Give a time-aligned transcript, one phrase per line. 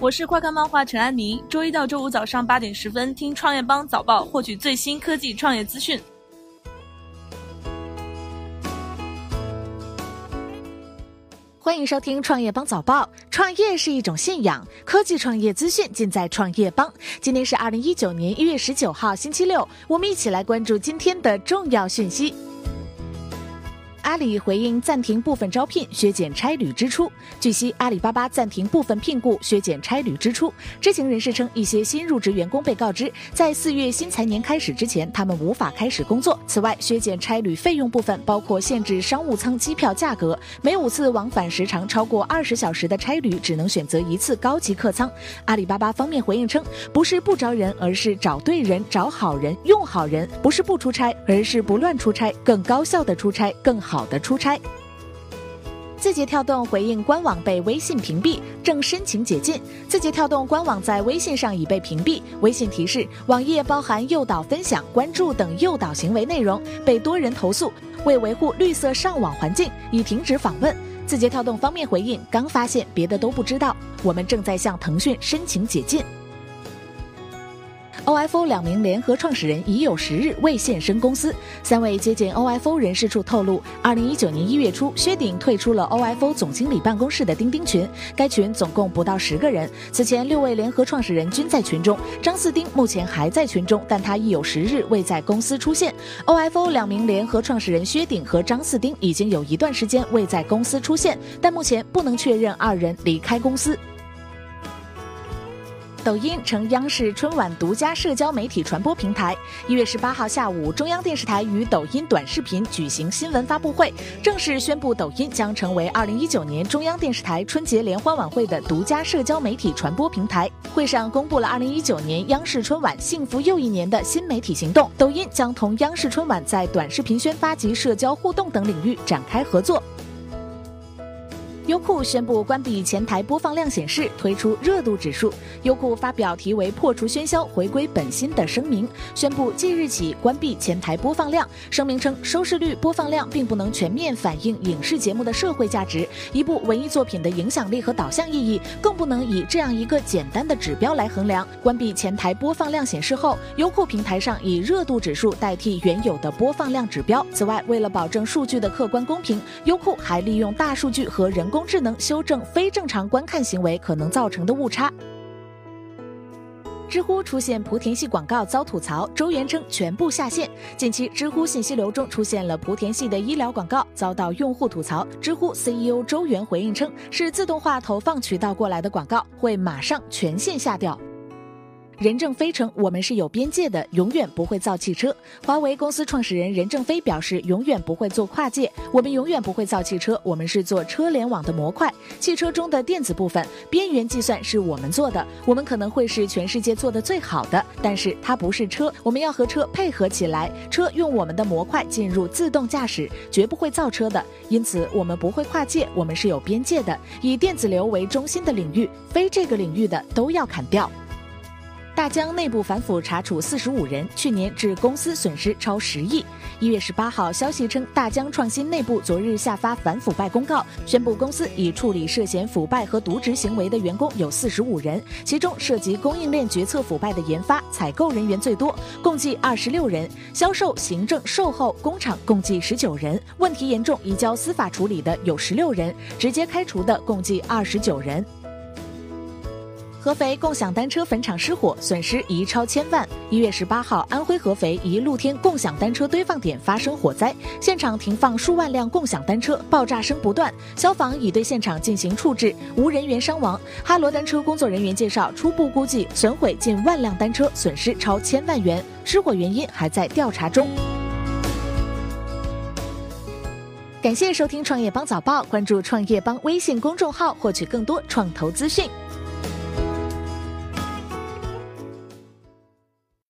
[0.00, 6.00] 我是快看漫画陈安妮，周一到周五早上八点十分听创业邦早报，获取最新科技创业资讯。
[11.58, 13.08] 欢迎收听创业邦早报。
[13.28, 16.88] 创业是一种信仰，科技创业资讯尽在创业邦。
[17.20, 22.32] 今天是二零一九年一月十九号，星期六，我们一起来关注今天的重要讯息。
[24.08, 27.12] 阿里回应暂停部分招聘，削减差旅支出。
[27.38, 30.50] 据悉，阿里巴巴暂停部分聘雇，削减差旅支出。
[30.80, 36.40] 知情人士称，一些新入职员工被告知，在四月新财年开始之前，他们无法开始工作。
[36.46, 45.10] 此外，削减差旅费用部分包括限制商务舱机票价格，每五次往返时长超过二十小时的差旅只能选择一次高级客舱。
[45.44, 53.97] 阿里巴巴方面回应称，不是不招人，而是找对人、找好人、用好人；不是不出差，而是不乱出差，更高效的出差，更好。
[53.98, 54.56] 好的出差。
[55.96, 59.60] 字节跳动回应官网被微信屏蔽，正申请解禁。
[59.88, 67.72] 字节跳动官网在微信上已被屏蔽，微信提示网页包含诱导分享、关注等诱导行为内容，被多人投诉。
[68.04, 70.74] 为维护绿色上网环境，已停止访问。
[71.04, 73.76] 字节跳动方面回应：刚发现，别的都不知道。
[74.04, 76.04] 我们正在向腾讯申请解禁。
[78.08, 81.34] OFO 两名联合创始人已有十日未现身公司。
[81.62, 89.68] 三位接近 OFO 人士处透露，二零一九年一月初，薛鼎退出了 OFO 总经理办公室的钉钉群，该群总共不到十个人。
[89.92, 95.94] 此前六位联合创始人均在群中，张四丁目前还在群中，但他已有十日未在公司出现。
[96.24, 103.78] OFO 两名联合创始人薛鼎和张四丁已经有一段时间未在公司出现，但目前不能确认二人离开公司。
[106.04, 109.36] 抖音成央视春晚独家社交媒体传播平台。
[109.66, 120.50] 一月十八号下午，中央电视台与抖音短视频举行新闻发布会，正式宣布抖音将成为二零一九年中央电视台春节联欢晚会的独家社交媒体传播平台。
[120.74, 129.82] 会上公布了二零一九年央视春晚“幸福又一年”的新媒体行动，抖音将同央视春晚在短视频宣发及社交互动等领域展开合作。
[131.68, 135.30] 优酷宣布关闭前台播放量显示，推出热度指数。
[135.64, 141.46] 优酷发表题为“破除喧嚣，回归本心”的声明，宣布即日起关闭前台播放量。
[141.70, 151.46] 声明称，收视率、播放量并不能全面反映影视节目的社会价值，一部文艺作品的影响力和导向意义，更不能以这样一个简单的指标来衡量。
[151.62, 157.26] 关闭前台播放量显示后，优酷平台上以热度指数代替原有的播放量指标。
[157.30, 161.57] 此外，为了保证数据的客观公平，优酷还利用大数据和人工。
[161.58, 164.92] 工智能修正非正常观看行为可能造成的误差。
[166.88, 170.48] 知乎出现莆田系广告遭吐槽，周元称全部下线。
[170.76, 175.04] 近期，知乎信息流中出现了莆田系的医疗广告，遭到用户吐槽。
[175.20, 180.96] 知乎 CEO 周元回应称，是自动化投放渠道过来的广告，会马上全线下掉。
[181.98, 185.14] 任正非称：“我们是有边界的，永远不会造汽车。”
[185.44, 191.92] 华为公司创始人任正非表示：“永远不会做跨界，我们永远不会造汽车，我们是做车联网的模块。
[192.20, 200.48] 汽车中的电子部分，边缘计算是我们做的，我们可能会是全世界做的最好的，但是它不是车，我们要和车配合起来。
[200.70, 204.24] 车用我们的模块进入自动驾驶，绝不会造车的。
[204.48, 210.88] 因此，我们不会跨界，我们是有边界的，以电子流为中心的领域，非这个领域的都要砍掉。”
[211.98, 216.24] 大疆内部反腐查处四十五人，去年致公司损失超十亿。
[216.60, 228.72] 一月十八号，消息称，大疆创新内部昨日下发反腐败公告，宣布公司已处理涉嫌腐败和渎职行为的员工有四十五人，其中涉及供应链决策腐败的研发、采购人员最多，
[229.02, 233.20] 共计二十六人；销售、行政、售后、工厂共计十九人。
[233.38, 238.24] 问题严重，移交司法处理的有十六人，直接开除的共计二十九人。
[240.08, 243.06] 合肥共享单车坟场失火，损失已超千万。
[243.28, 250.50] 一月十八号，安徽合肥一露天共享单车堆放点发生火灾，现场停放数万辆共享单车，爆炸声不断。
[250.76, 253.60] 消防已对现场进行处置，无人员伤亡。
[253.84, 258.82] 哈罗单车工作人员介绍，初步估计损毁近万辆单车，损失超千万元。
[259.04, 260.66] 失火原因还在调查中。
[264.00, 268.88] 感谢收听创业邦早报，关注创业邦微信公众号，获取更多创投资讯。